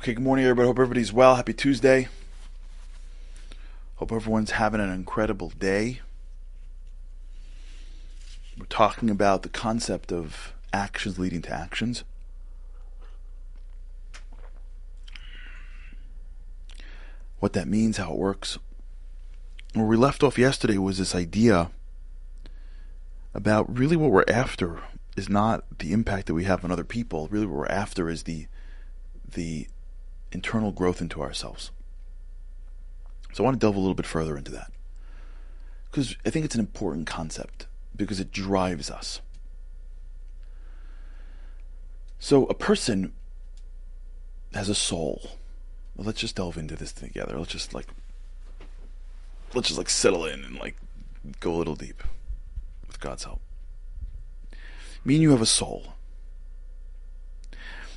Okay, 0.00 0.14
good 0.14 0.24
morning, 0.24 0.46
everybody. 0.46 0.66
Hope 0.66 0.78
everybody's 0.78 1.12
well. 1.12 1.36
Happy 1.36 1.52
Tuesday. 1.52 2.08
Hope 3.96 4.10
everyone's 4.10 4.52
having 4.52 4.80
an 4.80 4.88
incredible 4.88 5.50
day. 5.50 6.00
We're 8.58 8.64
talking 8.64 9.10
about 9.10 9.42
the 9.42 9.50
concept 9.50 10.10
of 10.10 10.54
actions 10.72 11.18
leading 11.18 11.42
to 11.42 11.52
actions. 11.52 12.04
What 17.40 17.52
that 17.52 17.68
means, 17.68 17.98
how 17.98 18.12
it 18.14 18.18
works. 18.18 18.58
Where 19.74 19.84
we 19.84 19.98
left 19.98 20.22
off 20.22 20.38
yesterday 20.38 20.78
was 20.78 20.96
this 20.96 21.14
idea 21.14 21.70
about 23.34 23.76
really 23.76 23.96
what 23.96 24.12
we're 24.12 24.24
after 24.26 24.80
is 25.14 25.28
not 25.28 25.78
the 25.78 25.92
impact 25.92 26.26
that 26.28 26.34
we 26.34 26.44
have 26.44 26.64
on 26.64 26.72
other 26.72 26.84
people. 26.84 27.28
Really, 27.30 27.44
what 27.44 27.58
we're 27.58 27.66
after 27.66 28.08
is 28.08 28.22
the 28.22 28.46
the 29.30 29.68
internal 30.32 30.72
growth 30.72 31.00
into 31.00 31.22
ourselves. 31.22 31.70
So 33.32 33.42
I 33.42 33.44
want 33.44 33.60
to 33.60 33.64
delve 33.64 33.76
a 33.76 33.80
little 33.80 33.94
bit 33.94 34.06
further 34.06 34.36
into 34.36 34.50
that. 34.52 34.72
Because 35.90 36.16
I 36.24 36.30
think 36.30 36.44
it's 36.44 36.54
an 36.54 36.60
important 36.60 37.06
concept 37.06 37.66
because 37.96 38.20
it 38.20 38.32
drives 38.32 38.90
us. 38.90 39.20
So 42.18 42.46
a 42.46 42.54
person 42.54 43.12
has 44.52 44.68
a 44.68 44.74
soul. 44.74 45.20
Well, 45.96 46.06
let's 46.06 46.20
just 46.20 46.36
delve 46.36 46.58
into 46.58 46.76
this 46.76 46.92
together. 46.92 47.38
Let's 47.38 47.52
just 47.52 47.74
like 47.74 47.86
let's 49.54 49.68
just 49.68 49.78
like 49.78 49.90
settle 49.90 50.26
in 50.26 50.44
and 50.44 50.58
like 50.58 50.76
go 51.40 51.54
a 51.54 51.56
little 51.56 51.74
deep 51.74 52.02
with 52.86 53.00
God's 53.00 53.24
help. 53.24 53.40
Me 55.04 55.14
and 55.14 55.22
you 55.22 55.30
have 55.30 55.42
a 55.42 55.46
soul. 55.46 55.94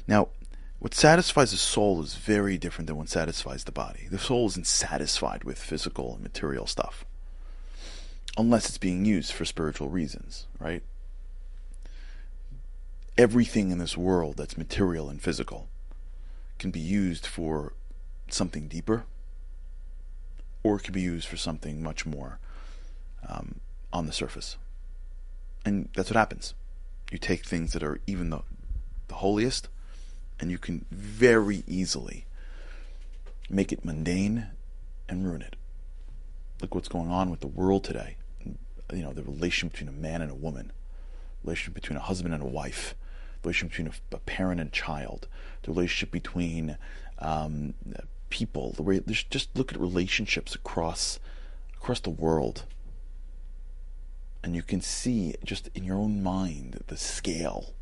Now, 0.07 0.29
what 0.83 0.93
satisfies 0.93 1.51
the 1.51 1.57
soul 1.57 2.03
is 2.03 2.15
very 2.15 2.57
different 2.57 2.87
than 2.87 2.97
what 2.97 3.07
satisfies 3.07 3.63
the 3.63 3.71
body. 3.71 4.05
The 4.11 4.19
soul 4.19 4.47
isn't 4.47 4.67
satisfied 4.67 5.45
with 5.45 5.57
physical 5.57 6.15
and 6.15 6.21
material 6.21 6.67
stuff 6.67 7.05
unless 8.37 8.67
it's 8.67 8.77
being 8.77 9.05
used 9.05 9.31
for 9.31 9.45
spiritual 9.45 9.87
reasons, 9.87 10.45
right? 10.59 10.83
Everything 13.17 13.71
in 13.71 13.77
this 13.77 13.95
world 13.95 14.35
that's 14.35 14.57
material 14.57 15.07
and 15.07 15.21
physical 15.21 15.69
can 16.59 16.69
be 16.69 16.81
used 16.81 17.25
for 17.25 17.71
something 18.27 18.67
deeper 18.67 19.05
or 20.63 20.75
it 20.75 20.83
can 20.83 20.93
be 20.93 20.99
used 20.99 21.29
for 21.29 21.37
something 21.37 21.81
much 21.81 22.05
more 22.05 22.39
um, 23.29 23.61
on 23.93 24.05
the 24.05 24.11
surface. 24.11 24.57
And 25.63 25.87
that's 25.95 26.09
what 26.09 26.17
happens. 26.17 26.55
You 27.09 27.17
take 27.17 27.45
things 27.45 27.71
that 27.71 27.83
are 27.83 28.01
even 28.05 28.31
the, 28.31 28.41
the 29.07 29.15
holiest 29.15 29.69
and 30.43 30.51
you 30.51 30.57
can 30.57 30.85
very 30.91 31.63
easily 31.67 32.25
make 33.49 33.71
it 33.71 33.85
mundane 33.85 34.47
and 35.07 35.25
ruin 35.25 35.41
it. 35.41 35.55
Look 36.61 36.75
what's 36.75 36.89
going 36.89 37.09
on 37.09 37.31
with 37.31 37.39
the 37.39 37.47
world 37.47 37.85
today. 37.85 38.17
You 38.91 39.03
know, 39.03 39.13
the 39.13 39.23
relation 39.23 39.69
between 39.69 39.87
a 39.87 39.93
man 39.93 40.21
and 40.21 40.29
a 40.29 40.35
woman, 40.35 40.73
relationship 41.45 41.75
between 41.75 41.95
a 41.95 42.01
husband 42.01 42.33
and 42.33 42.43
a 42.43 42.47
wife, 42.47 42.93
relationship 43.41 43.85
between 43.85 43.93
a, 44.11 44.17
parent 44.17 44.59
and 44.59 44.73
child, 44.73 45.29
the 45.61 45.71
relationship 45.71 46.11
between 46.11 46.77
um, 47.19 47.73
people. 48.29 48.73
The 48.73 48.83
way, 48.83 48.99
just 49.07 49.47
look 49.55 49.71
at 49.71 49.79
relationships 49.79 50.55
across 50.55 51.21
across 51.77 52.01
the 52.01 52.09
world, 52.09 52.65
and 54.43 54.57
you 54.57 54.61
can 54.61 54.81
see 54.81 55.35
just 55.45 55.69
in 55.73 55.85
your 55.85 55.95
own 55.95 56.21
mind 56.21 56.83
the 56.87 56.97
scale 56.97 57.73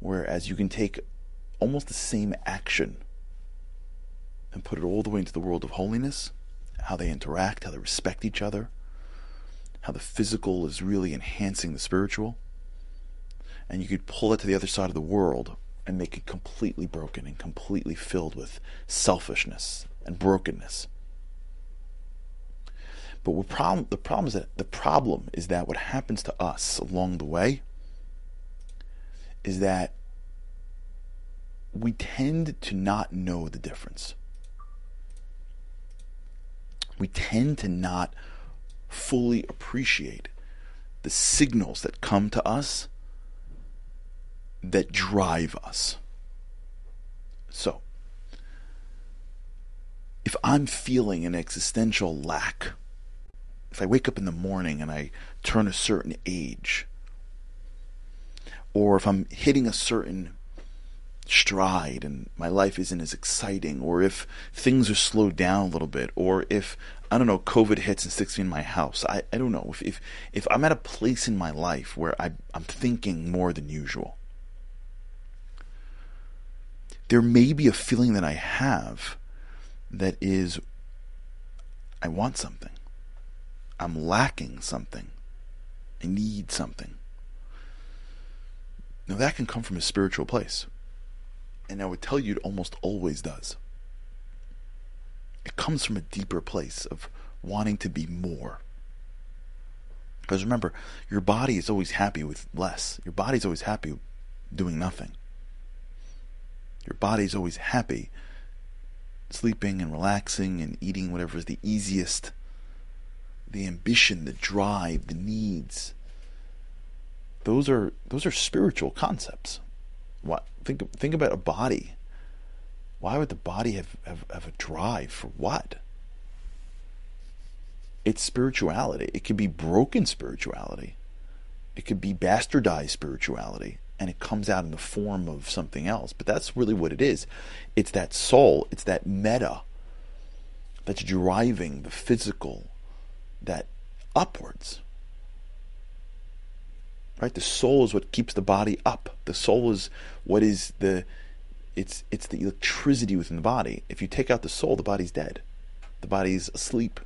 Whereas 0.00 0.48
you 0.48 0.56
can 0.56 0.68
take 0.68 0.98
almost 1.60 1.86
the 1.86 1.94
same 1.94 2.34
action 2.46 2.96
and 4.52 4.64
put 4.64 4.78
it 4.78 4.84
all 4.84 5.02
the 5.02 5.10
way 5.10 5.20
into 5.20 5.32
the 5.32 5.40
world 5.40 5.62
of 5.62 5.70
holiness, 5.70 6.32
how 6.84 6.96
they 6.96 7.10
interact, 7.10 7.64
how 7.64 7.70
they 7.70 7.78
respect 7.78 8.24
each 8.24 8.42
other, 8.42 8.70
how 9.82 9.92
the 9.92 10.00
physical 10.00 10.66
is 10.66 10.82
really 10.82 11.14
enhancing 11.14 11.72
the 11.72 11.78
spiritual. 11.78 12.36
And 13.68 13.82
you 13.82 13.88
could 13.88 14.06
pull 14.06 14.32
it 14.32 14.40
to 14.40 14.46
the 14.46 14.54
other 14.54 14.66
side 14.66 14.90
of 14.90 14.94
the 14.94 15.00
world 15.00 15.56
and 15.86 15.96
make 15.96 16.16
it 16.16 16.26
completely 16.26 16.86
broken 16.86 17.26
and 17.26 17.38
completely 17.38 17.94
filled 17.94 18.34
with 18.34 18.58
selfishness 18.86 19.86
and 20.04 20.18
brokenness. 20.18 20.88
But 23.22 23.48
problem, 23.48 23.86
the 23.90 23.96
problem 23.96 24.28
is 24.28 24.32
that 24.32 24.56
the 24.56 24.64
problem 24.64 25.28
is 25.32 25.48
that 25.48 25.68
what 25.68 25.76
happens 25.76 26.22
to 26.24 26.34
us 26.42 26.78
along 26.78 27.18
the 27.18 27.24
way 27.24 27.62
is 29.44 29.60
that 29.60 29.92
we 31.72 31.92
tend 31.92 32.60
to 32.60 32.74
not 32.74 33.12
know 33.12 33.48
the 33.48 33.58
difference. 33.58 34.14
We 36.98 37.08
tend 37.08 37.58
to 37.58 37.68
not 37.68 38.14
fully 38.88 39.44
appreciate 39.48 40.28
the 41.02 41.10
signals 41.10 41.82
that 41.82 42.00
come 42.00 42.28
to 42.30 42.46
us 42.46 42.88
that 44.62 44.92
drive 44.92 45.56
us. 45.64 45.96
So, 47.48 47.80
if 50.24 50.36
I'm 50.44 50.66
feeling 50.66 51.24
an 51.24 51.34
existential 51.34 52.16
lack, 52.16 52.72
if 53.70 53.80
I 53.80 53.86
wake 53.86 54.08
up 54.08 54.18
in 54.18 54.24
the 54.24 54.32
morning 54.32 54.82
and 54.82 54.90
I 54.90 55.10
turn 55.42 55.66
a 55.66 55.72
certain 55.72 56.16
age, 56.26 56.86
or 58.74 58.96
if 58.96 59.06
I'm 59.06 59.26
hitting 59.30 59.66
a 59.66 59.72
certain 59.72 60.34
stride 61.26 62.04
and 62.04 62.28
my 62.36 62.48
life 62.48 62.78
isn't 62.78 63.00
as 63.00 63.12
exciting, 63.12 63.80
or 63.80 64.02
if 64.02 64.26
things 64.52 64.90
are 64.90 64.94
slowed 64.94 65.36
down 65.36 65.66
a 65.66 65.72
little 65.72 65.88
bit, 65.88 66.10
or 66.14 66.44
if 66.50 66.76
I 67.10 67.18
don't 67.18 67.26
know, 67.26 67.38
COVID 67.38 67.80
hits 67.80 68.04
and 68.04 68.12
sticks 68.12 68.38
me 68.38 68.42
in 68.42 68.48
my 68.48 68.62
house. 68.62 69.04
I, 69.08 69.22
I 69.32 69.38
don't 69.38 69.52
know. 69.52 69.66
If, 69.70 69.82
if 69.82 70.00
if 70.32 70.46
I'm 70.50 70.64
at 70.64 70.72
a 70.72 70.76
place 70.76 71.26
in 71.26 71.36
my 71.36 71.50
life 71.50 71.96
where 71.96 72.20
I 72.20 72.32
I'm 72.54 72.64
thinking 72.64 73.30
more 73.30 73.52
than 73.52 73.68
usual. 73.68 74.16
There 77.08 77.22
may 77.22 77.52
be 77.52 77.66
a 77.66 77.72
feeling 77.72 78.12
that 78.12 78.22
I 78.22 78.32
have 78.34 79.16
that 79.90 80.16
is 80.20 80.60
I 82.00 82.08
want 82.08 82.36
something. 82.36 82.70
I'm 83.80 83.98
lacking 84.06 84.60
something. 84.60 85.10
I 86.02 86.06
need 86.06 86.52
something. 86.52 86.94
Now, 89.10 89.16
that 89.16 89.34
can 89.34 89.44
come 89.44 89.64
from 89.64 89.76
a 89.76 89.80
spiritual 89.80 90.24
place. 90.24 90.66
And 91.68 91.82
I 91.82 91.86
would 91.86 92.00
tell 92.00 92.20
you 92.20 92.34
it 92.34 92.42
almost 92.44 92.76
always 92.80 93.20
does. 93.20 93.56
It 95.44 95.56
comes 95.56 95.84
from 95.84 95.96
a 95.96 96.02
deeper 96.02 96.40
place 96.40 96.86
of 96.86 97.10
wanting 97.42 97.76
to 97.78 97.88
be 97.88 98.06
more. 98.06 98.60
Because 100.20 100.44
remember, 100.44 100.72
your 101.10 101.20
body 101.20 101.56
is 101.56 101.68
always 101.68 101.90
happy 101.90 102.22
with 102.22 102.46
less. 102.54 103.00
Your 103.04 103.10
body's 103.10 103.44
always 103.44 103.62
happy 103.62 103.98
doing 104.54 104.78
nothing. 104.78 105.10
Your 106.86 106.94
body's 106.94 107.34
always 107.34 107.56
happy 107.56 108.10
sleeping 109.30 109.82
and 109.82 109.90
relaxing 109.90 110.60
and 110.60 110.76
eating 110.80 111.10
whatever 111.10 111.36
is 111.36 111.46
the 111.46 111.58
easiest. 111.64 112.30
The 113.50 113.66
ambition, 113.66 114.24
the 114.24 114.34
drive, 114.34 115.08
the 115.08 115.14
needs 115.14 115.94
those 117.44 117.68
are 117.68 117.92
those 118.06 118.26
are 118.26 118.30
spiritual 118.30 118.90
concepts. 118.90 119.60
What 120.22 120.46
think 120.64 120.90
think 120.92 121.14
about 121.14 121.32
a 121.32 121.36
body. 121.36 121.94
Why 123.00 123.16
would 123.16 123.30
the 123.30 123.34
body 123.34 123.72
have, 123.72 123.96
have, 124.04 124.26
have 124.30 124.46
a 124.46 124.52
drive 124.58 125.10
for 125.10 125.28
what? 125.28 125.76
It's 128.04 128.22
spirituality. 128.22 129.10
It 129.14 129.24
could 129.24 129.38
be 129.38 129.46
broken 129.46 130.04
spirituality. 130.04 130.96
It 131.76 131.86
could 131.86 132.00
be 132.00 132.12
bastardized 132.12 132.90
spirituality. 132.90 133.78
And 133.98 134.10
it 134.10 134.18
comes 134.18 134.50
out 134.50 134.64
in 134.64 134.70
the 134.70 134.76
form 134.76 135.28
of 135.28 135.48
something 135.48 135.86
else. 135.86 136.12
But 136.12 136.26
that's 136.26 136.56
really 136.56 136.74
what 136.74 136.92
it 136.92 137.00
is. 137.00 137.26
It's 137.74 137.90
that 137.92 138.12
soul, 138.12 138.68
it's 138.70 138.84
that 138.84 139.06
meta 139.06 139.62
that's 140.84 141.02
driving 141.02 141.82
the 141.82 141.90
physical 141.90 142.70
that 143.40 143.66
upwards 144.14 144.80
right? 147.20 147.34
The 147.34 147.40
soul 147.40 147.84
is 147.84 147.94
what 147.94 148.12
keeps 148.12 148.34
the 148.34 148.42
body 148.42 148.78
up. 148.84 149.16
The 149.24 149.34
soul 149.34 149.70
is 149.70 149.90
what 150.24 150.42
is 150.42 150.72
the 150.78 151.04
it's 151.76 152.04
it's 152.10 152.26
the 152.26 152.40
electricity 152.42 153.16
within 153.16 153.36
the 153.36 153.42
body. 153.42 153.82
If 153.88 154.02
you 154.02 154.08
take 154.08 154.30
out 154.30 154.42
the 154.42 154.48
soul 154.48 154.76
the 154.76 154.82
body's 154.82 155.10
dead. 155.10 155.42
The 156.00 156.06
body's 156.06 156.48
asleep. 156.54 157.00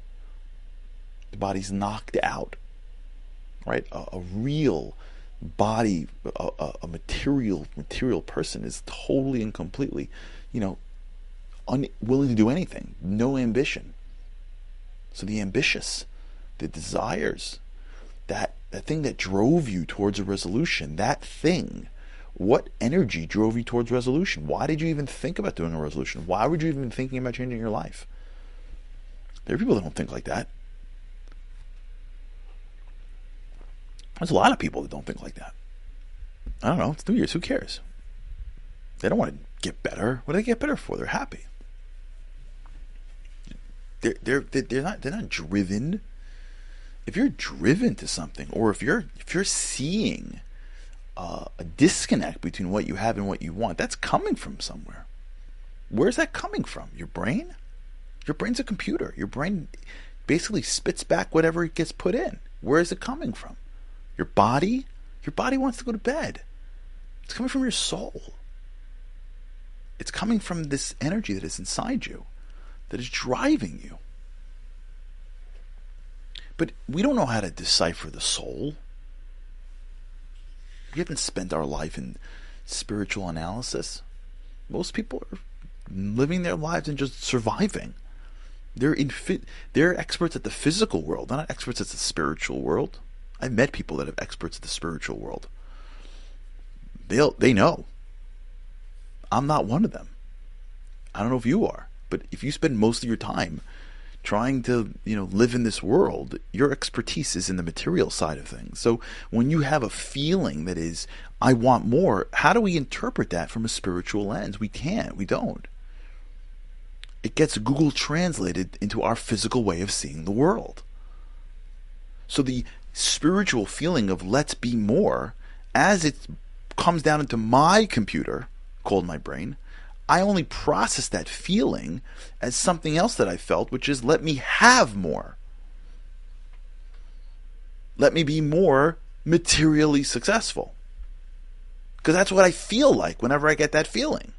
The 1.31 1.37
body's 1.37 1.73
knocked 1.73 2.17
out 2.23 2.57
right? 3.67 3.87
A, 3.93 4.05
a 4.13 4.21
real 4.21 4.97
body 5.43 6.07
a, 6.37 6.73
a, 6.83 6.89
material 6.89 7.67
material 7.77 8.23
person 8.23 8.65
is 8.65 8.83
totally 8.87 9.43
and 9.43 9.53
completely 9.53 10.09
you 10.53 10.61
know 10.61 10.79
unwilling 11.69 12.29
to 12.29 12.35
do 12.35 12.49
anything. 12.49 12.95
No 13.03 13.37
ambition. 13.37 13.95
So 15.13 15.27
the 15.27 15.41
ambitious 15.41 16.07
the 16.59 16.69
desires 16.69 17.59
that 18.29 18.54
that 18.75 18.85
thing 18.87 19.03
that 19.03 19.17
drove 19.17 19.69
you 19.69 19.87
towards 19.87 20.19
a 20.19 20.25
resolution, 20.25 20.97
that 20.97 21.23
thing 21.23 21.89
What 22.35 22.69
energy 22.81 23.27
drove 23.27 23.57
you 23.57 23.63
towards 23.63 23.93
resolution? 23.93 24.49
Why 24.49 24.67
did 24.67 24.81
you 24.81 24.89
even 24.89 25.07
think 25.07 25.39
about 25.39 25.55
doing 25.55 25.73
a 25.73 25.81
resolution? 25.81 26.27
Why 26.27 26.47
would 26.47 26.63
you 26.63 26.69
even 26.69 26.91
thinking 26.91 27.19
about 27.19 27.35
changing 27.35 27.61
your 27.61 27.71
life? 27.71 28.07
There 29.45 29.55
are 29.55 29.59
people 29.59 29.77
that 29.77 29.83
don't 29.83 29.95
think 29.95 30.11
like 30.11 30.25
that. 30.25 30.49
There's 34.19 34.33
a 34.33 34.35
lot 34.35 34.53
of 34.53 34.59
people 34.59 34.83
that 34.83 34.91
don't 34.91 35.07
think 35.07 35.23
like 35.23 35.35
that. 35.37 35.55
I 36.63 36.69
don't 36.69 36.79
know. 36.79 36.93
It's 36.93 37.07
New 37.07 37.15
Year's. 37.15 37.33
Who 37.33 37.41
cares? 37.41 37.81
They 38.99 39.09
don't 39.09 39.19
want 39.19 39.33
to 39.33 39.39
get 39.63 39.83
better. 39.83 40.23
What 40.25 40.33
do 40.33 40.39
they 40.39 40.45
get 40.45 40.59
better 40.59 40.77
for? 40.77 40.97
They're 40.97 41.07
happy. 41.07 41.47
They're 44.01 44.15
they're 44.23 44.41
they're 44.41 44.83
not 44.83 45.03
they're 45.03 45.13
not 45.13 45.29
driven. 45.29 46.01
If 47.07 47.17
you're 47.17 47.29
driven 47.29 47.95
to 47.97 48.09
something, 48.09 48.49
or 48.53 48.71
if 48.71 48.83
you're 48.83 49.05
if 49.19 49.35
you're 49.35 49.45
seeing 49.45 50.41
uh, 51.17 51.47
a 51.59 51.65
disconnect 51.65 52.41
between 52.41 52.71
what 52.71 52.87
you 52.87 52.97
have 52.97 53.17
and 53.17 53.29
what 53.29 53.43
you 53.43 53.53
want, 53.53 53.79
that's 53.79 53.97
coming 53.97 54.35
from 54.35 54.61
somewhere. 54.61 55.07
Where's 55.91 56.17
that 56.17 56.33
coming 56.33 56.65
from? 56.65 56.89
Your 56.97 57.07
brain? 57.09 57.55
Your 58.27 58.35
brain's 58.35 58.59
a 58.59 58.65
computer. 58.65 59.13
Your 59.17 59.27
brain 59.27 59.69
basically 60.27 60.63
spits 60.63 61.05
back 61.05 61.35
whatever 61.35 61.63
it 61.65 61.75
gets 61.75 61.93
put 61.93 62.15
in. 62.15 62.39
Where 62.63 62.81
is 62.81 62.91
it 62.91 63.01
coming 63.01 63.33
from? 63.33 63.57
Your 64.17 64.25
body? 64.25 64.87
Your 65.25 65.33
body 65.33 65.59
wants 65.59 65.79
to 65.79 65.85
go 65.85 65.93
to 65.93 65.99
bed. 65.99 66.41
It's 67.23 67.35
coming 67.35 67.49
from 67.49 67.63
your 67.63 67.71
soul. 67.71 68.35
It's 69.99 70.11
coming 70.11 70.41
from 70.41 70.65
this 70.65 70.95
energy 71.01 71.35
that 71.35 71.45
is 71.45 71.59
inside 71.59 72.07
you, 72.07 72.25
that 72.89 73.01
is 73.01 73.09
driving 73.09 73.81
you. 73.83 73.99
But 76.57 76.73
we 76.89 77.03
don't 77.03 77.17
know 77.17 77.27
how 77.27 77.41
to 77.41 77.51
decipher 77.51 78.11
the 78.11 78.21
soul. 78.21 78.77
We 80.95 81.01
haven't 81.01 81.19
spent 81.19 81.53
our 81.53 81.65
life 81.65 81.99
in 81.99 82.17
spiritual 82.65 83.29
analysis. 83.29 84.03
Most 84.69 84.95
people 84.95 85.23
are 85.33 85.39
living 85.91 86.43
their 86.43 86.55
lives 86.55 86.89
and 86.89 86.97
just 86.97 87.23
surviving. 87.23 87.95
They're 88.77 88.95
in 88.95 89.13
they're 89.73 89.99
experts 89.99 90.35
at 90.35 90.45
the 90.45 90.51
physical 90.51 91.03
world, 91.03 91.29
they're 91.29 91.39
not 91.39 91.51
experts 91.51 91.81
at 91.81 91.89
the 91.89 91.97
spiritual 91.97 92.61
world. 92.61 92.99
I've 93.41 93.53
met 93.53 93.73
people 93.73 93.97
that 93.99 94.07
have 94.07 94.19
experts 94.19 94.57
at 94.57 94.63
the 94.63 94.69
spiritual 94.69 95.19
world. 95.19 95.49
They'll 97.09 97.33
they 97.33 97.53
know. 97.53 97.85
I'm 99.31 99.47
not 99.47 99.67
one 99.67 99.85
of 99.85 99.93
them. 99.93 100.09
I 101.15 101.21
don't 101.21 101.31
know 101.31 101.37
if 101.37 101.47
you 101.47 101.67
are, 101.67 101.89
but 102.11 102.23
if 102.31 102.43
you 102.43 102.51
spend 102.53 102.79
most 102.79 103.03
of 103.03 103.09
your 103.09 103.17
time 103.17 103.61
trying 104.25 104.63
to, 104.65 104.93
you 105.05 105.15
know, 105.15 105.29
live 105.31 105.55
in 105.55 105.63
this 105.63 105.83
world, 105.83 106.39
your 106.51 106.73
expertise 106.73 107.37
is 107.37 107.49
in 107.49 107.57
the 107.57 107.63
material 107.63 108.11
side 108.11 108.39
of 108.39 108.49
things. 108.49 108.81
So 108.81 108.99
when 109.31 109.51
you 109.51 109.61
have 109.61 109.83
a 109.83 109.91
feeling 109.91 110.65
that 110.65 110.79
is 110.79 111.07
I 111.41 111.53
want 111.53 111.87
more, 111.87 112.27
how 112.33 112.53
do 112.53 112.61
we 112.61 112.77
interpret 112.77 113.31
that 113.31 113.51
from 113.51 113.65
a 113.65 113.69
spiritual 113.69 114.27
lens? 114.27 114.59
We 114.59 114.69
can't. 114.69 115.17
We 115.17 115.27
don't 115.27 115.69
it 117.25 117.35
gets 117.35 117.57
Google 117.57 117.91
translated 117.91 118.77
into 118.83 119.03
our 119.03 119.17
physical 119.17 119.65
way 119.65 119.81
of 119.81 119.91
seeing 119.91 120.25
the 120.25 120.31
world. 120.31 120.83
So 122.29 122.43
the 122.43 122.65
spiritual 122.93 123.65
feeling 123.65 124.11
of 124.11 124.23
let's 124.25 124.53
be 124.53 124.77
more, 124.77 125.35
as 125.75 126.05
it 126.05 126.17
comes 126.77 127.03
down 127.03 127.21
into 127.21 127.39
my 127.39 127.87
computer, 127.87 128.49
called 128.85 129.07
my 129.07 129.17
brain, 129.17 129.57
I 130.09 130.21
only 130.21 130.43
process 130.43 131.09
that 131.09 131.29
feeling 131.29 132.03
as 132.41 132.55
something 132.55 132.97
else 132.97 133.15
that 133.15 133.29
I 133.29 133.37
felt, 133.37 133.73
which 133.73 133.89
is 133.89 134.05
let 134.05 134.23
me 134.23 134.35
have 134.35 134.95
more. 134.95 135.39
Let 137.97 138.13
me 138.13 138.23
be 138.23 138.41
more 138.41 138.99
materially 139.25 140.03
successful. 140.03 140.75
Because 141.97 142.15
that's 142.15 142.33
what 142.33 142.45
I 142.45 142.51
feel 142.51 142.93
like 142.93 143.23
whenever 143.23 143.49
I 143.49 143.55
get 143.55 143.73
that 143.73 143.87
feeling. 143.87 144.35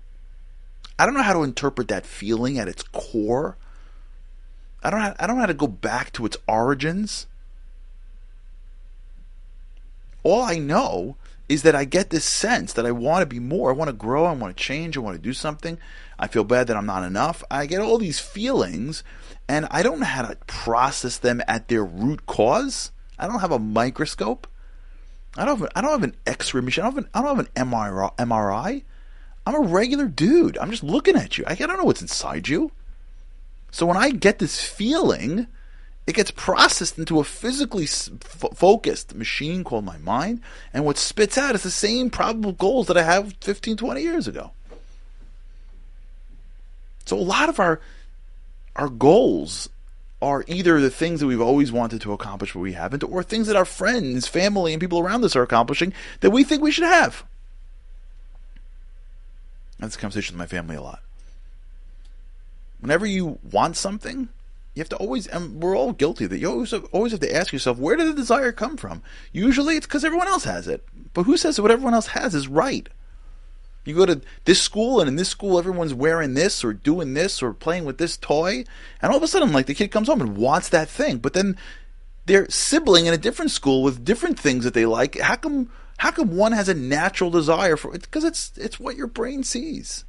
I 1.00 1.06
don't 1.06 1.16
know 1.16 1.24
how 1.24 1.34
to 1.34 1.44
interpret 1.44 1.88
that 1.88 2.06
feeling 2.06 2.60
at 2.60 2.68
its 2.68 2.84
core. 2.84 3.58
I 4.84 4.92
don't 4.92 5.02
I 5.02 5.26
don't 5.26 5.38
know 5.38 5.42
how 5.42 5.48
to 5.48 5.54
go 5.56 5.68
back 5.68 6.14
to 6.14 6.26
its 6.26 6.38
origins. 6.48 7.26
All 10.22 10.44
I 10.44 10.60
know 10.60 11.18
is 11.48 11.64
that 11.64 11.76
I 11.76 11.86
get 11.86 12.10
this 12.10 12.26
sense 12.26 12.74
that 12.74 12.86
I 12.86 12.92
want 12.92 13.22
to 13.22 13.26
be 13.26 13.40
more, 13.40 13.70
I 13.70 13.74
want 13.74 13.90
to 13.90 13.94
grow, 13.94 14.26
I 14.26 14.34
want 14.34 14.56
to 14.56 14.64
change, 14.64 14.98
I 14.98 15.02
want 15.02 15.16
to 15.16 15.22
do 15.22 15.34
something. 15.34 15.78
I 16.18 16.28
feel 16.28 16.44
bad 16.44 16.68
that 16.68 16.78
I'm 16.78 16.86
not 16.86 17.04
enough. 17.04 17.44
I 17.52 17.66
get 17.66 17.82
all 17.82 17.98
these 17.98 18.20
feelings 18.20 19.04
and 19.48 19.68
I 19.70 19.84
don't 19.84 20.00
know 20.00 20.06
how 20.06 20.24
to 20.24 20.36
process 20.48 21.18
them 21.18 21.42
at 21.48 21.68
their 21.68 21.84
root 21.84 22.26
cause. 22.26 22.92
I 23.20 23.28
don't 23.28 23.42
have 23.42 23.52
a 23.52 23.60
microscope. 23.60 24.48
I 25.38 25.46
don't 25.46 25.60
have, 25.60 25.70
I 25.76 25.82
don't 25.82 25.92
have 25.92 26.04
an 26.04 26.16
X-ray 26.26 26.62
machine. 26.62 26.84
I 26.84 26.88
don't 26.88 26.96
have 26.96 27.04
an, 27.06 27.10
I 27.14 27.22
don't 27.22 27.38
have 27.38 27.46
an 27.46 27.70
MRI. 27.70 28.16
MRI. 28.16 28.84
I'm 29.46 29.56
a 29.56 29.68
regular 29.68 30.08
dude. 30.08 30.58
I'm 30.58 30.72
just 30.72 30.84
looking 30.84 31.16
at 31.16 31.38
you. 31.38 31.44
I, 31.46 31.54
don't 31.54 31.78
know 31.78 31.84
what's 31.84 32.02
inside 32.02 32.48
you. 32.48 32.72
So 33.72 33.86
when 33.86 33.98
I 33.98 34.10
get 34.10 34.40
this 34.40 34.64
feeling, 34.64 35.48
it 36.08 36.14
gets 36.14 36.32
processed 36.32 37.00
into 37.00 37.20
a 37.20 37.24
physically 37.24 37.86
f- 37.86 38.12
focused 38.54 39.16
machine 39.16 39.64
called 39.64 39.86
my 39.86 39.98
mind, 39.98 40.42
and 40.74 40.86
what 40.86 40.98
spits 40.98 41.38
out 41.38 41.56
is 41.56 41.64
the 41.64 41.72
same 41.72 42.10
probable 42.10 42.52
goals 42.52 42.88
that 42.88 42.98
I 42.98 43.04
have 43.04 43.34
15, 43.42 43.78
20 43.78 44.02
years 44.02 44.28
ago. 44.28 44.52
So 47.06 47.18
a 47.18 47.20
lot 47.20 47.50
of 47.50 47.60
our 47.60 47.80
our 48.76 48.90
goals 48.90 49.70
are 50.22 50.44
either 50.48 50.82
the 50.82 50.90
things 50.90 51.20
that 51.20 51.28
we've 51.28 51.42
always 51.42 51.72
wanted 51.72 52.02
to 52.02 52.12
accomplish 52.12 52.54
but 52.54 52.60
we 52.60 52.74
haven't, 52.74 53.04
or 53.04 53.24
things 53.24 53.48
that 53.48 53.56
our 53.56 53.66
friends, 53.66 54.28
family, 54.28 54.74
and 54.74 54.82
people 54.82 55.00
around 55.00 55.24
us 55.24 55.36
are 55.36 55.44
accomplishing 55.44 55.94
that 56.22 56.32
we 56.32 56.44
think 56.44 56.62
we 56.62 56.72
should 56.72 56.84
have. 56.84 57.24
That's 59.80 59.96
a 59.96 60.00
conversation 60.00 60.36
with 60.36 60.40
my 60.40 60.48
family 60.48 60.76
a 60.76 60.82
lot. 60.82 61.02
Whenever 62.80 63.06
you 63.06 63.40
want 63.52 63.78
something, 63.78 64.30
you 64.76 64.82
have 64.82 64.90
to 64.90 64.98
always, 64.98 65.26
and 65.28 65.64
we're 65.64 65.76
all 65.76 65.94
guilty 65.94 66.28
that 66.28 66.38
you 66.38 66.50
always 66.50 66.72
have, 66.72 66.86
always 66.92 67.14
have 67.14 67.22
to 67.22 67.36
ask 67.36 67.54
yourself, 67.54 67.78
where 67.78 67.96
did 67.96 68.08
the 68.08 68.14
desire 68.14 68.52
come 68.52 68.76
from? 68.78 69.02
Usually 69.32 69.78
it's 69.78 69.88
because 69.88 70.04
everyone 70.04 70.28
else 70.28 70.44
has 70.44 70.68
it. 70.68 70.86
But 71.14 71.24
who 71.24 71.38
says 71.38 71.56
that 71.56 71.62
what 71.62 71.72
everyone 71.72 71.94
else 71.94 72.08
has 72.08 72.36
is 72.36 72.50
right? 72.50 72.88
You 73.86 73.96
go 73.96 74.06
to 74.06 74.22
this 74.44 74.62
school, 74.62 75.00
and 75.00 75.08
in 75.08 75.16
this 75.16 75.30
school, 75.30 75.58
everyone's 75.58 75.94
wearing 75.94 76.34
this 76.34 76.64
or 76.64 76.74
doing 76.74 77.14
this 77.14 77.42
or 77.42 77.54
playing 77.54 77.86
with 77.86 78.00
this 78.00 78.18
toy, 78.18 78.66
and 79.02 79.12
all 79.12 79.18
of 79.18 79.24
a 79.24 79.28
sudden, 79.28 79.54
like 79.54 79.68
the 79.68 79.76
kid 79.76 79.92
comes 79.92 80.08
home 80.08 80.22
and 80.22 80.36
wants 80.36 80.70
that 80.70 80.90
thing, 80.90 81.20
but 81.20 81.34
then 81.34 81.56
their 82.26 82.50
sibling 82.50 83.06
in 83.06 83.14
a 83.14 83.18
different 83.18 83.52
school 83.52 83.84
with 83.84 84.04
different 84.04 84.40
things 84.40 84.64
that 84.64 84.74
they 84.74 84.86
like. 84.86 85.20
How 85.20 85.36
come 85.36 85.70
how 85.98 86.12
come 86.12 86.36
one 86.36 86.52
has 86.52 86.68
a 86.68 86.74
natural 86.74 87.30
desire 87.30 87.78
for 87.78 87.96
it? 87.96 88.02
Because 88.02 88.24
it's 88.24 88.52
it's 88.58 88.80
what 88.80 88.98
your 88.98 89.08
brain 89.08 89.44
sees. 89.44 90.04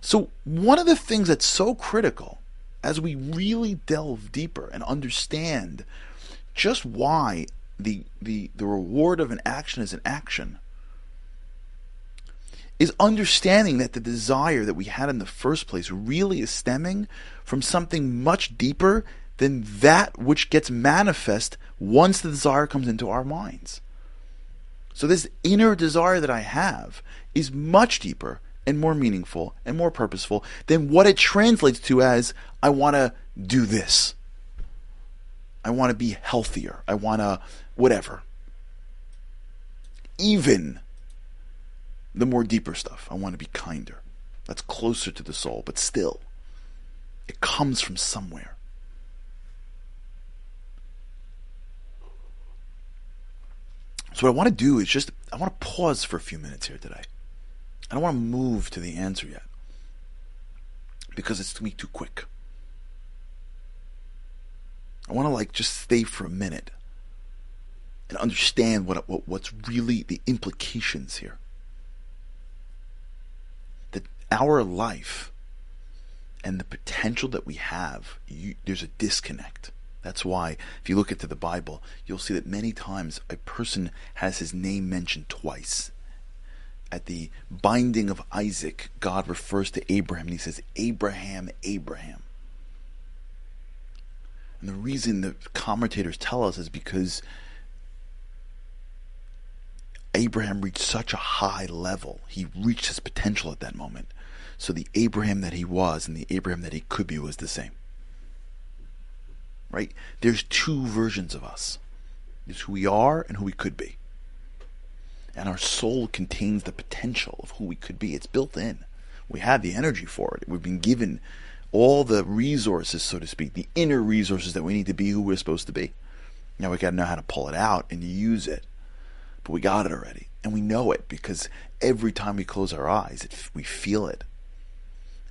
So 0.00 0.28
one 0.44 0.78
of 0.78 0.86
the 0.86 0.96
things 0.96 1.28
that's 1.28 1.46
so 1.46 1.74
critical 1.74 2.38
as 2.82 3.00
we 3.00 3.14
really 3.14 3.74
delve 3.86 4.30
deeper 4.32 4.68
and 4.72 4.82
understand 4.84 5.84
just 6.54 6.84
why 6.84 7.46
the 7.78 8.04
the 8.20 8.50
the 8.54 8.66
reward 8.66 9.20
of 9.20 9.30
an 9.30 9.40
action 9.44 9.82
is 9.82 9.92
an 9.92 10.00
action 10.04 10.58
is 12.78 12.92
understanding 13.00 13.78
that 13.78 13.92
the 13.92 14.00
desire 14.00 14.64
that 14.64 14.74
we 14.74 14.84
had 14.84 15.08
in 15.08 15.18
the 15.18 15.26
first 15.26 15.66
place 15.66 15.90
really 15.90 16.40
is 16.40 16.50
stemming 16.50 17.08
from 17.44 17.60
something 17.60 18.22
much 18.22 18.56
deeper 18.56 19.04
than 19.38 19.64
that 19.80 20.16
which 20.18 20.50
gets 20.50 20.70
manifest 20.70 21.56
once 21.80 22.20
the 22.20 22.30
desire 22.30 22.66
comes 22.66 22.88
into 22.88 23.08
our 23.08 23.24
minds. 23.24 23.80
So, 24.94 25.06
this 25.06 25.28
inner 25.44 25.74
desire 25.74 26.20
that 26.20 26.30
I 26.30 26.40
have 26.40 27.02
is 27.34 27.52
much 27.52 28.00
deeper 28.00 28.40
and 28.68 28.78
more 28.78 28.94
meaningful 28.94 29.54
and 29.64 29.78
more 29.78 29.90
purposeful 29.90 30.44
than 30.66 30.90
what 30.90 31.06
it 31.06 31.16
translates 31.16 31.80
to 31.80 32.02
as 32.02 32.34
I 32.62 32.68
want 32.68 32.96
to 32.96 33.14
do 33.40 33.64
this. 33.64 34.14
I 35.64 35.70
want 35.70 35.88
to 35.88 35.96
be 35.96 36.18
healthier. 36.20 36.82
I 36.86 36.92
want 36.92 37.22
to 37.22 37.40
whatever. 37.76 38.24
Even 40.18 40.80
the 42.14 42.26
more 42.26 42.44
deeper 42.44 42.74
stuff. 42.74 43.08
I 43.10 43.14
want 43.14 43.32
to 43.32 43.38
be 43.38 43.48
kinder. 43.54 44.02
That's 44.44 44.60
closer 44.60 45.10
to 45.12 45.22
the 45.22 45.32
soul, 45.32 45.62
but 45.64 45.78
still, 45.78 46.20
it 47.26 47.40
comes 47.40 47.80
from 47.80 47.96
somewhere. 47.96 48.54
So 54.12 54.26
what 54.26 54.34
I 54.34 54.36
want 54.36 54.48
to 54.50 54.54
do 54.54 54.78
is 54.78 54.88
just 54.88 55.10
I 55.32 55.36
want 55.36 55.58
to 55.58 55.66
pause 55.66 56.04
for 56.04 56.18
a 56.18 56.20
few 56.20 56.38
minutes 56.38 56.66
here 56.66 56.76
today. 56.76 57.02
I 57.90 57.94
don't 57.94 58.02
want 58.02 58.16
to 58.16 58.20
move 58.20 58.70
to 58.70 58.80
the 58.80 58.96
answer 58.96 59.26
yet 59.26 59.42
because 61.14 61.40
it's 61.40 61.54
to 61.54 61.64
me 61.64 61.70
too 61.70 61.88
quick. 61.88 62.26
I 65.08 65.12
want 65.14 65.26
to 65.26 65.32
like 65.32 65.52
just 65.52 65.74
stay 65.76 66.02
for 66.02 66.26
a 66.26 66.30
minute 66.30 66.70
and 68.08 68.18
understand 68.18 68.86
what, 68.86 69.08
what 69.08 69.26
what's 69.26 69.52
really 69.66 70.02
the 70.02 70.20
implications 70.26 71.18
here. 71.18 71.38
That 73.92 74.04
our 74.30 74.62
life 74.62 75.32
and 76.44 76.60
the 76.60 76.64
potential 76.64 77.28
that 77.30 77.46
we 77.46 77.54
have, 77.54 78.18
you, 78.28 78.54
there's 78.64 78.82
a 78.82 78.88
disconnect. 78.98 79.70
That's 80.02 80.24
why, 80.24 80.56
if 80.82 80.88
you 80.88 80.96
look 80.96 81.10
into 81.10 81.26
the 81.26 81.34
Bible, 81.34 81.82
you'll 82.06 82.18
see 82.18 82.34
that 82.34 82.46
many 82.46 82.72
times 82.72 83.20
a 83.28 83.36
person 83.36 83.90
has 84.14 84.38
his 84.38 84.54
name 84.54 84.88
mentioned 84.88 85.28
twice. 85.28 85.90
At 86.90 87.06
the 87.06 87.30
binding 87.50 88.08
of 88.08 88.22
Isaac, 88.32 88.90
God 89.00 89.28
refers 89.28 89.70
to 89.72 89.92
Abraham 89.92 90.26
and 90.26 90.32
he 90.32 90.38
says, 90.38 90.62
Abraham, 90.76 91.50
Abraham. 91.62 92.22
And 94.60 94.68
the 94.68 94.74
reason 94.74 95.20
the 95.20 95.34
commentators 95.52 96.16
tell 96.16 96.42
us 96.44 96.58
is 96.58 96.68
because 96.68 97.22
Abraham 100.14 100.62
reached 100.62 100.78
such 100.78 101.12
a 101.12 101.18
high 101.18 101.66
level. 101.66 102.20
He 102.26 102.46
reached 102.56 102.86
his 102.86 103.00
potential 103.00 103.52
at 103.52 103.60
that 103.60 103.76
moment. 103.76 104.08
So 104.56 104.72
the 104.72 104.88
Abraham 104.94 105.42
that 105.42 105.52
he 105.52 105.64
was 105.64 106.08
and 106.08 106.16
the 106.16 106.26
Abraham 106.30 106.62
that 106.62 106.72
he 106.72 106.80
could 106.88 107.06
be 107.06 107.18
was 107.18 107.36
the 107.36 107.46
same. 107.46 107.72
Right? 109.70 109.92
There's 110.22 110.42
two 110.42 110.86
versions 110.86 111.34
of 111.34 111.44
us. 111.44 111.78
There's 112.46 112.62
who 112.62 112.72
we 112.72 112.86
are 112.86 113.24
and 113.28 113.36
who 113.36 113.44
we 113.44 113.52
could 113.52 113.76
be. 113.76 113.97
And 115.38 115.48
our 115.48 115.56
soul 115.56 116.08
contains 116.08 116.64
the 116.64 116.72
potential 116.72 117.38
of 117.44 117.52
who 117.52 117.64
we 117.64 117.76
could 117.76 117.96
be. 117.96 118.16
It's 118.16 118.26
built 118.26 118.56
in. 118.56 118.80
We 119.28 119.38
have 119.38 119.62
the 119.62 119.72
energy 119.72 120.04
for 120.04 120.36
it. 120.36 120.48
We've 120.48 120.60
been 120.60 120.80
given 120.80 121.20
all 121.70 122.02
the 122.02 122.24
resources, 122.24 123.04
so 123.04 123.20
to 123.20 123.26
speak, 123.28 123.54
the 123.54 123.68
inner 123.76 124.02
resources 124.02 124.52
that 124.54 124.64
we 124.64 124.74
need 124.74 124.86
to 124.86 124.94
be 124.94 125.10
who 125.10 125.22
we're 125.22 125.36
supposed 125.36 125.68
to 125.68 125.72
be. 125.72 125.92
Now 126.58 126.72
we 126.72 126.76
got 126.76 126.90
to 126.90 126.96
know 126.96 127.04
how 127.04 127.14
to 127.14 127.22
pull 127.22 127.48
it 127.48 127.54
out 127.54 127.86
and 127.88 128.02
use 128.02 128.48
it. 128.48 128.64
But 129.44 129.52
we 129.52 129.60
got 129.60 129.86
it 129.86 129.92
already. 129.92 130.26
And 130.42 130.52
we 130.52 130.60
know 130.60 130.90
it 130.90 131.08
because 131.08 131.48
every 131.80 132.10
time 132.10 132.34
we 132.34 132.44
close 132.44 132.72
our 132.72 132.88
eyes, 132.88 133.22
it, 133.22 133.48
we 133.54 133.62
feel 133.62 134.08
it. 134.08 134.24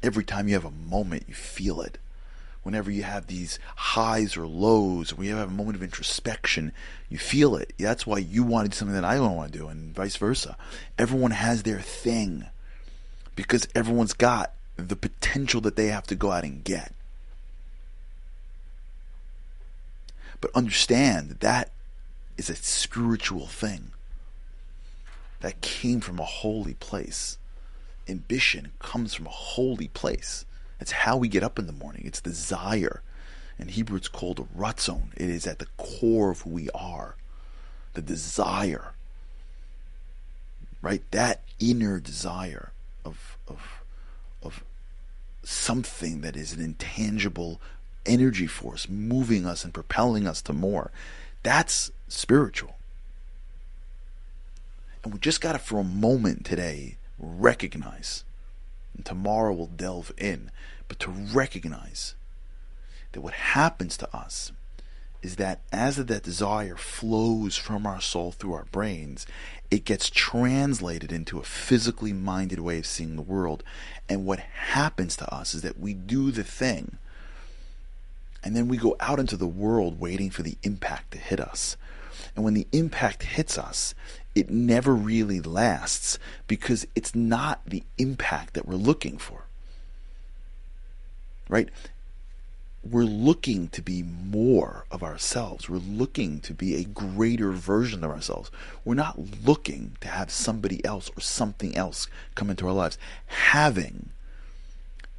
Every 0.02 0.24
time 0.24 0.48
you 0.48 0.54
have 0.54 0.64
a 0.64 0.72
moment, 0.72 1.26
you 1.28 1.34
feel 1.34 1.82
it. 1.82 1.98
Whenever 2.68 2.92
you 2.92 3.04
have 3.04 3.28
these 3.28 3.60
highs 3.78 4.36
or 4.36 4.46
lows, 4.46 5.14
when 5.14 5.26
you 5.26 5.34
have 5.34 5.48
a 5.48 5.54
moment 5.54 5.78
of 5.78 5.82
introspection, 5.82 6.74
you 7.08 7.18
feel 7.18 7.56
it. 7.56 7.72
That's 7.80 8.06
why 8.06 8.18
you 8.18 8.44
want 8.44 8.66
to 8.66 8.70
do 8.72 8.76
something 8.76 8.94
that 8.94 9.06
I 9.06 9.16
don't 9.16 9.38
want 9.38 9.54
to 9.54 9.58
do, 9.58 9.70
and 9.70 9.96
vice 9.96 10.18
versa. 10.18 10.58
Everyone 10.98 11.32
has 11.32 11.64
their 11.64 11.80
thing 11.80 12.48
because 13.38 13.70
everyone's 13.74 14.12
got 14.12 14.52
the 14.76 14.98
potential 14.98 15.62
that 15.62 15.78
they 15.78 15.88
have 15.88 16.08
to 16.08 16.16
go 16.16 16.34
out 16.34 16.44
and 16.44 16.62
get. 16.62 16.92
But 20.42 20.52
understand 20.54 21.30
that 21.30 21.40
that 21.40 21.72
is 22.36 22.50
a 22.50 22.56
spiritual 22.58 23.48
thing 23.48 23.92
that 25.40 25.62
came 25.62 26.02
from 26.02 26.20
a 26.20 26.26
holy 26.26 26.74
place. 26.74 27.38
Ambition 28.10 28.74
comes 28.80 29.14
from 29.14 29.28
a 29.28 29.30
holy 29.30 29.88
place. 29.88 30.44
It's 30.80 30.92
how 30.92 31.18
we 31.18 31.28
get 31.28 31.44
up 31.44 31.58
in 31.58 31.68
the 31.68 31.74
morning. 31.74 32.04
It's 32.06 32.22
desire. 32.22 33.02
In 33.60 33.70
Hebrew, 33.70 33.98
it's 33.98 34.08
called 34.08 34.48
a. 34.56 35.12
It 35.16 35.30
is 35.30 35.48
at 35.48 35.60
the 35.60 35.68
core 35.78 36.32
of 36.32 36.42
who 36.42 36.52
we 36.52 36.70
are. 36.72 37.16
The 37.94 38.02
desire. 38.02 38.94
Right? 40.82 41.02
That 41.12 41.42
inner 41.60 42.00
desire 42.00 42.72
of, 43.04 43.38
of, 43.48 43.82
of 44.44 44.64
something 45.44 46.22
that 46.22 46.36
is 46.36 46.54
an 46.54 46.62
intangible 46.62 47.60
energy 48.06 48.48
force 48.48 48.88
moving 48.88 49.46
us 49.46 49.64
and 49.64 49.74
propelling 49.74 50.28
us 50.28 50.42
to 50.44 50.54
more. 50.54 50.92
That's 51.44 51.92
spiritual. 52.08 52.76
And 55.04 55.14
we 55.14 55.20
just 55.20 55.42
got 55.42 55.54
to, 55.54 55.60
for 55.60 55.80
a 55.80 55.84
moment 55.84 56.46
today, 56.46 56.98
recognize, 57.18 58.24
and 58.98 59.06
tomorrow 59.06 59.54
we'll 59.54 59.68
delve 59.68 60.12
in, 60.18 60.52
but 60.90 61.00
to 61.00 61.12
recognize 61.12 62.16
that 63.14 63.22
what 63.22 63.34
happens 63.34 63.96
to 63.98 64.16
us 64.16 64.52
is 65.22 65.38
that 65.38 65.62
as 65.72 65.96
that 65.96 66.24
desire 66.24 66.76
flows 66.76 67.58
from 67.58 67.86
our 67.86 68.02
soul 68.02 68.32
through 68.32 68.54
our 68.54 68.68
brains, 68.72 69.26
it 69.72 69.86
gets 69.86 70.10
translated 70.10 71.12
into 71.12 71.40
a 71.40 71.44
physically 71.44 72.14
minded 72.14 72.60
way 72.60 72.78
of 72.78 72.86
seeing 72.86 73.16
the 73.16 73.22
world. 73.22 73.64
And 74.08 74.26
what 74.26 74.40
happens 74.40 75.16
to 75.18 75.34
us 75.34 75.54
is 75.54 75.62
that 75.64 75.80
we 75.80 75.94
do 75.94 76.32
the 76.32 76.44
thing, 76.44 76.98
and 78.44 78.56
then 78.56 78.68
we 78.68 78.78
go 78.78 78.96
out 79.00 79.20
into 79.20 79.36
the 79.36 79.48
world 79.48 80.00
waiting 80.00 80.30
for 80.30 80.44
the 80.44 80.58
impact 80.64 81.12
to 81.12 81.18
hit 81.18 81.40
us. 81.40 81.76
And 82.36 82.46
when 82.46 82.54
the 82.54 82.68
impact 82.72 83.24
hits 83.24 83.58
us, 83.58 83.96
it 84.38 84.50
never 84.50 84.94
really 84.94 85.42
lasts 85.42 86.20
because 86.48 86.86
it's 86.96 87.16
not 87.16 87.62
the 87.66 87.84
impact 87.98 88.54
that 88.54 88.68
we're 88.68 88.76
looking 88.76 89.18
for. 89.18 89.46
Right? 91.50 91.70
We're 92.84 93.04
looking 93.04 93.68
to 93.70 93.82
be 93.82 94.04
more 94.04 94.86
of 94.92 95.02
ourselves. 95.02 95.68
We're 95.68 95.78
looking 95.78 96.40
to 96.42 96.54
be 96.54 96.76
a 96.76 96.84
greater 96.84 97.52
version 97.52 98.04
of 98.04 98.12
ourselves. 98.12 98.52
We're 98.86 98.94
not 98.94 99.44
looking 99.44 99.98
to 100.02 100.08
have 100.08 100.30
somebody 100.30 100.86
else 100.86 101.10
or 101.18 101.22
something 101.22 101.76
else 101.76 102.08
come 102.36 102.50
into 102.50 102.68
our 102.68 102.74
lives. 102.74 102.98
Having 103.26 104.12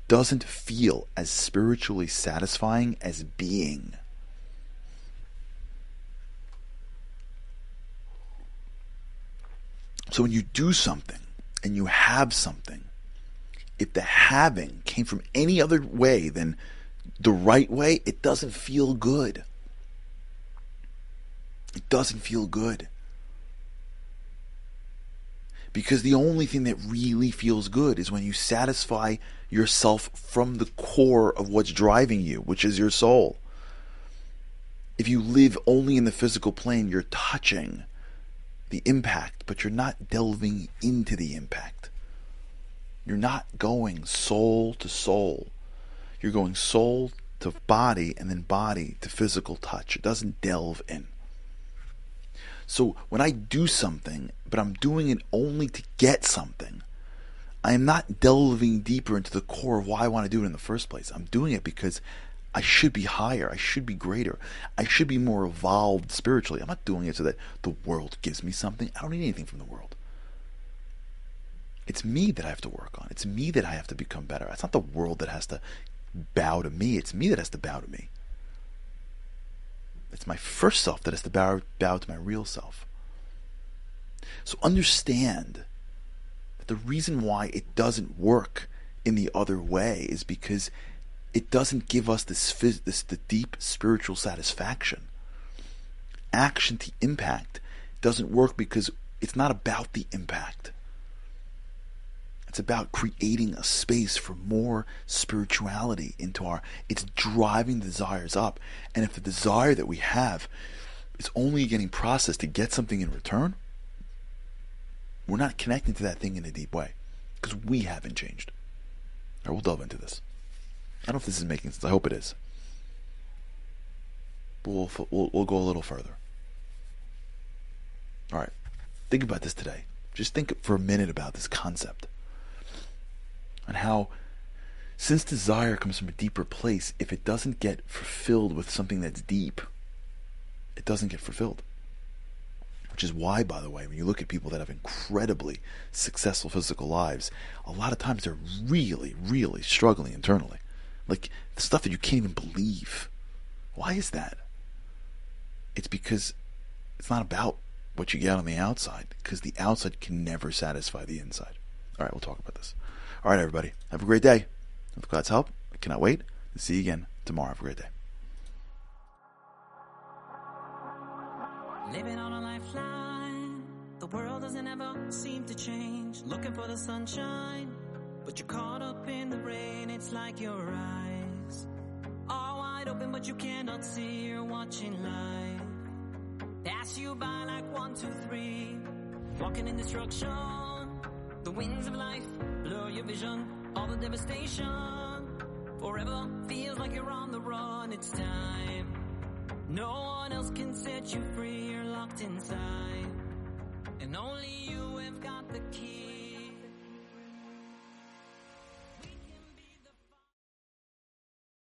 doesn't 0.06 0.44
feel 0.44 1.08
as 1.16 1.28
spiritually 1.28 2.06
satisfying 2.06 2.96
as 3.02 3.24
being. 3.24 3.94
So 10.10 10.22
when 10.22 10.32
you 10.32 10.42
do 10.42 10.72
something 10.72 11.20
and 11.62 11.76
you 11.76 11.86
have 11.86 12.32
something, 12.32 12.84
if 13.78 13.92
the 13.92 14.00
having 14.00 14.82
came 14.84 15.04
from 15.04 15.22
any 15.34 15.60
other 15.60 15.80
way 15.80 16.28
than 16.28 16.56
the 17.20 17.32
right 17.32 17.70
way, 17.70 18.00
it 18.06 18.22
doesn't 18.22 18.50
feel 18.50 18.94
good. 18.94 19.44
It 21.74 21.88
doesn't 21.88 22.20
feel 22.20 22.46
good. 22.46 22.88
Because 25.72 26.02
the 26.02 26.14
only 26.14 26.46
thing 26.46 26.64
that 26.64 26.76
really 26.86 27.30
feels 27.30 27.68
good 27.68 27.98
is 27.98 28.10
when 28.10 28.24
you 28.24 28.32
satisfy 28.32 29.16
yourself 29.50 30.10
from 30.14 30.56
the 30.56 30.66
core 30.76 31.32
of 31.38 31.48
what's 31.48 31.70
driving 31.70 32.20
you, 32.20 32.38
which 32.38 32.64
is 32.64 32.78
your 32.78 32.90
soul. 32.90 33.36
If 34.96 35.06
you 35.06 35.20
live 35.20 35.56
only 35.66 35.96
in 35.96 36.04
the 36.04 36.10
physical 36.10 36.50
plane, 36.50 36.88
you're 36.88 37.02
touching 37.02 37.84
the 38.70 38.82
impact, 38.84 39.44
but 39.46 39.64
you're 39.64 39.70
not 39.70 40.08
delving 40.08 40.68
into 40.82 41.16
the 41.16 41.34
impact. 41.34 41.90
You're 43.06 43.16
not 43.16 43.46
going 43.58 44.04
soul 44.04 44.74
to 44.74 44.88
soul. 44.88 45.48
You're 46.20 46.32
going 46.32 46.54
soul 46.54 47.12
to 47.40 47.54
body 47.66 48.14
and 48.18 48.28
then 48.28 48.42
body 48.42 48.96
to 49.00 49.08
physical 49.08 49.56
touch. 49.56 49.96
It 49.96 50.02
doesn't 50.02 50.40
delve 50.40 50.82
in. 50.88 51.08
So 52.66 52.96
when 53.08 53.20
I 53.20 53.30
do 53.30 53.66
something, 53.66 54.30
but 54.48 54.60
I'm 54.60 54.74
doing 54.74 55.08
it 55.08 55.22
only 55.32 55.68
to 55.68 55.82
get 55.96 56.24
something, 56.24 56.82
I 57.64 57.72
am 57.72 57.84
not 57.84 58.20
delving 58.20 58.80
deeper 58.80 59.16
into 59.16 59.30
the 59.30 59.40
core 59.40 59.78
of 59.78 59.86
why 59.86 60.00
I 60.00 60.08
want 60.08 60.26
to 60.26 60.30
do 60.30 60.42
it 60.42 60.46
in 60.46 60.52
the 60.52 60.58
first 60.58 60.88
place. 60.88 61.10
I'm 61.14 61.24
doing 61.24 61.52
it 61.52 61.64
because 61.64 62.00
I 62.54 62.60
should 62.60 62.92
be 62.92 63.02
higher. 63.02 63.50
I 63.50 63.56
should 63.56 63.86
be 63.86 63.94
greater. 63.94 64.38
I 64.76 64.84
should 64.84 65.08
be 65.08 65.18
more 65.18 65.44
evolved 65.44 66.10
spiritually. 66.10 66.60
I'm 66.60 66.68
not 66.68 66.84
doing 66.84 67.06
it 67.06 67.16
so 67.16 67.22
that 67.24 67.36
the 67.62 67.74
world 67.84 68.16
gives 68.22 68.42
me 68.42 68.52
something. 68.52 68.90
I 68.96 69.02
don't 69.02 69.10
need 69.10 69.22
anything 69.22 69.44
from 69.44 69.58
the 69.58 69.64
world. 69.64 69.94
It's 71.86 72.04
me 72.04 72.30
that 72.32 72.44
I 72.44 72.48
have 72.48 72.60
to 72.62 72.68
work 72.68 72.96
on. 72.98 73.08
It's 73.10 73.24
me 73.24 73.50
that 73.50 73.64
I 73.64 73.70
have 73.70 73.86
to 73.88 73.94
become 73.94 74.24
better. 74.24 74.48
It's 74.52 74.62
not 74.62 74.72
the 74.72 74.78
world 74.78 75.18
that 75.20 75.28
has 75.28 75.46
to 75.46 75.60
bow 76.34 76.62
to 76.62 76.70
me. 76.70 76.96
It's 76.96 77.14
me 77.14 77.28
that 77.28 77.38
has 77.38 77.48
to 77.50 77.58
bow 77.58 77.80
to 77.80 77.90
me. 77.90 78.08
It's 80.12 80.26
my 80.26 80.36
first 80.36 80.82
self 80.82 81.02
that 81.02 81.12
has 81.12 81.22
to 81.22 81.30
bow, 81.30 81.60
bow 81.78 81.98
to 81.98 82.10
my 82.10 82.16
real 82.16 82.44
self. 82.44 82.86
So 84.44 84.58
understand 84.62 85.64
that 86.58 86.66
the 86.66 86.74
reason 86.74 87.22
why 87.22 87.50
it 87.52 87.74
doesn't 87.74 88.18
work 88.18 88.68
in 89.04 89.14
the 89.14 89.30
other 89.34 89.58
way 89.58 90.06
is 90.10 90.24
because 90.24 90.70
it 91.34 91.50
doesn't 91.50 91.88
give 91.88 92.08
us 92.08 92.24
this, 92.24 92.52
this 92.52 93.02
the 93.02 93.18
deep 93.28 93.56
spiritual 93.58 94.16
satisfaction. 94.16 95.02
Action 96.32 96.76
to 96.78 96.92
impact 97.00 97.60
doesn't 98.00 98.30
work 98.30 98.56
because 98.56 98.90
it's 99.20 99.36
not 99.36 99.50
about 99.50 99.92
the 99.92 100.06
impact. 100.12 100.72
It's 102.48 102.58
about 102.58 102.92
creating 102.92 103.54
a 103.54 103.62
space 103.62 104.16
for 104.16 104.34
more 104.34 104.86
spirituality 105.06 106.14
into 106.18 106.44
our. 106.44 106.62
It's 106.88 107.04
driving 107.14 107.80
desires 107.80 108.34
up, 108.36 108.58
and 108.94 109.04
if 109.04 109.12
the 109.12 109.20
desire 109.20 109.74
that 109.74 109.86
we 109.86 109.96
have 109.96 110.48
is 111.18 111.30
only 111.34 111.66
getting 111.66 111.88
processed 111.88 112.40
to 112.40 112.46
get 112.46 112.72
something 112.72 113.00
in 113.00 113.10
return, 113.10 113.54
we're 115.26 115.36
not 115.36 115.58
connecting 115.58 115.94
to 115.94 116.02
that 116.04 116.18
thing 116.18 116.36
in 116.36 116.46
a 116.46 116.50
deep 116.50 116.74
way 116.74 116.92
because 117.40 117.54
we 117.54 117.80
haven't 117.80 118.16
changed. 118.16 118.50
All 119.44 119.50
right, 119.50 119.52
we'll 119.52 119.60
delve 119.60 119.82
into 119.82 119.98
this. 119.98 120.22
I 121.02 121.06
don't 121.06 121.14
know 121.14 121.18
if 121.18 121.26
this 121.26 121.38
is 121.38 121.44
making 121.44 121.70
sense. 121.70 121.84
I 121.84 121.90
hope 121.90 122.06
it 122.06 122.12
is. 122.12 122.34
We'll, 124.66 124.90
we'll, 125.10 125.30
we'll 125.32 125.44
go 125.44 125.56
a 125.56 125.58
little 125.58 125.82
further. 125.82 126.16
All 128.32 128.38
right. 128.40 128.52
Think 129.08 129.22
about 129.22 129.40
this 129.40 129.54
today. 129.54 129.84
Just 130.12 130.34
think 130.34 130.62
for 130.62 130.74
a 130.74 130.78
minute 130.78 131.08
about 131.08 131.32
this 131.34 131.48
concept 131.48 132.06
and 133.66 133.76
how 133.78 134.08
Since 135.00 135.22
desire 135.22 135.76
comes 135.76 135.96
from 135.96 136.08
a 136.08 136.12
deeper 136.12 136.44
place, 136.44 136.92
if 136.98 137.12
it 137.12 137.24
doesn't 137.24 137.60
get 137.60 137.80
fulfilled 137.86 138.52
with 138.52 138.68
something 138.68 139.00
that's 139.00 139.22
deep, 139.22 139.60
it 140.76 140.84
doesn't 140.84 141.08
get 141.08 141.20
fulfilled. 141.20 141.62
Which 142.90 143.04
is 143.04 143.12
why, 143.12 143.44
by 143.44 143.60
the 143.60 143.70
way, 143.70 143.86
when 143.86 143.96
you 143.96 144.04
look 144.04 144.20
at 144.20 144.26
people 144.26 144.50
that 144.50 144.58
have 144.58 144.68
incredibly 144.68 145.60
successful 145.92 146.50
physical 146.50 146.88
lives, 146.88 147.30
a 147.64 147.70
lot 147.70 147.92
of 147.92 147.98
times 147.98 148.24
they're 148.24 148.36
really, 148.64 149.14
really 149.22 149.62
struggling 149.62 150.12
internally. 150.12 150.58
Like 151.08 151.30
the 151.56 151.62
stuff 151.62 151.82
that 151.82 151.90
you 151.92 151.98
can't 151.98 152.24
even 152.24 152.32
believe. 152.32 153.08
Why 153.74 153.94
is 153.94 154.10
that? 154.10 154.36
It's 155.74 155.88
because 155.88 156.34
it's 156.98 157.10
not 157.10 157.22
about 157.22 157.56
what 157.96 158.14
you 158.14 158.20
get 158.20 158.36
on 158.36 158.44
the 158.44 158.56
outside, 158.56 159.06
because 159.22 159.40
the 159.40 159.54
outside 159.58 160.00
can 160.00 160.22
never 160.22 160.52
satisfy 160.52 161.04
the 161.04 161.18
inside. 161.18 161.54
All 161.98 162.04
right, 162.04 162.12
we'll 162.12 162.20
talk 162.20 162.38
about 162.38 162.54
this. 162.54 162.74
All 163.24 163.30
right, 163.32 163.40
everybody, 163.40 163.72
have 163.90 164.02
a 164.02 164.06
great 164.06 164.22
day. 164.22 164.46
With 164.94 165.08
God's 165.08 165.28
help, 165.28 165.48
I 165.72 165.76
cannot 165.78 166.00
wait 166.00 166.22
to 166.52 166.58
see 166.58 166.74
you 166.74 166.80
again 166.80 167.06
tomorrow. 167.24 167.48
Have 167.48 167.60
a 167.60 167.62
great 167.62 167.76
day. 167.76 167.88
Living 171.92 172.18
on 172.18 172.32
a 172.32 172.40
lifeline. 172.40 173.62
The 173.98 174.06
world 174.06 174.42
doesn't 174.42 174.66
ever 174.66 174.94
seem 175.08 175.44
to 175.46 175.54
change. 175.54 176.22
Looking 176.22 176.52
for 176.52 176.66
the 176.66 176.76
sunshine. 176.76 177.74
But 178.28 178.38
you're 178.38 178.46
caught 178.46 178.82
up 178.82 179.08
in 179.08 179.30
the 179.30 179.38
rain. 179.38 179.88
It's 179.88 180.12
like 180.12 180.38
your 180.38 180.60
eyes 180.70 181.66
are 182.28 182.58
wide 182.58 182.86
open, 182.86 183.10
but 183.10 183.26
you 183.26 183.32
cannot 183.32 183.82
see. 183.82 184.26
You're 184.26 184.44
watching 184.44 185.02
life 185.02 185.62
pass 186.62 186.98
you 186.98 187.14
by 187.14 187.44
like 187.46 187.72
one, 187.72 187.94
two, 187.94 188.12
three. 188.28 188.76
Walking 189.40 189.66
in 189.66 189.78
destruction. 189.78 190.28
The 191.42 191.50
winds 191.50 191.86
of 191.86 191.94
life 191.94 192.28
blur 192.64 192.90
your 192.90 193.04
vision. 193.04 193.46
All 193.74 193.86
the 193.86 193.96
devastation. 193.96 194.68
Forever 195.80 196.28
feels 196.48 196.78
like 196.78 196.94
you're 196.94 197.10
on 197.10 197.32
the 197.32 197.40
run. 197.40 197.94
It's 197.94 198.10
time. 198.10 198.92
No 199.70 199.88
one 199.88 200.32
else 200.32 200.50
can 200.50 200.74
set 200.74 201.14
you 201.14 201.22
free. 201.34 201.70
You're 201.70 201.84
locked 201.84 202.20
inside. 202.20 203.10
And 204.00 204.14
only 204.14 204.54
you 204.68 204.98
have 204.98 205.18
got 205.22 205.50
the 205.50 205.60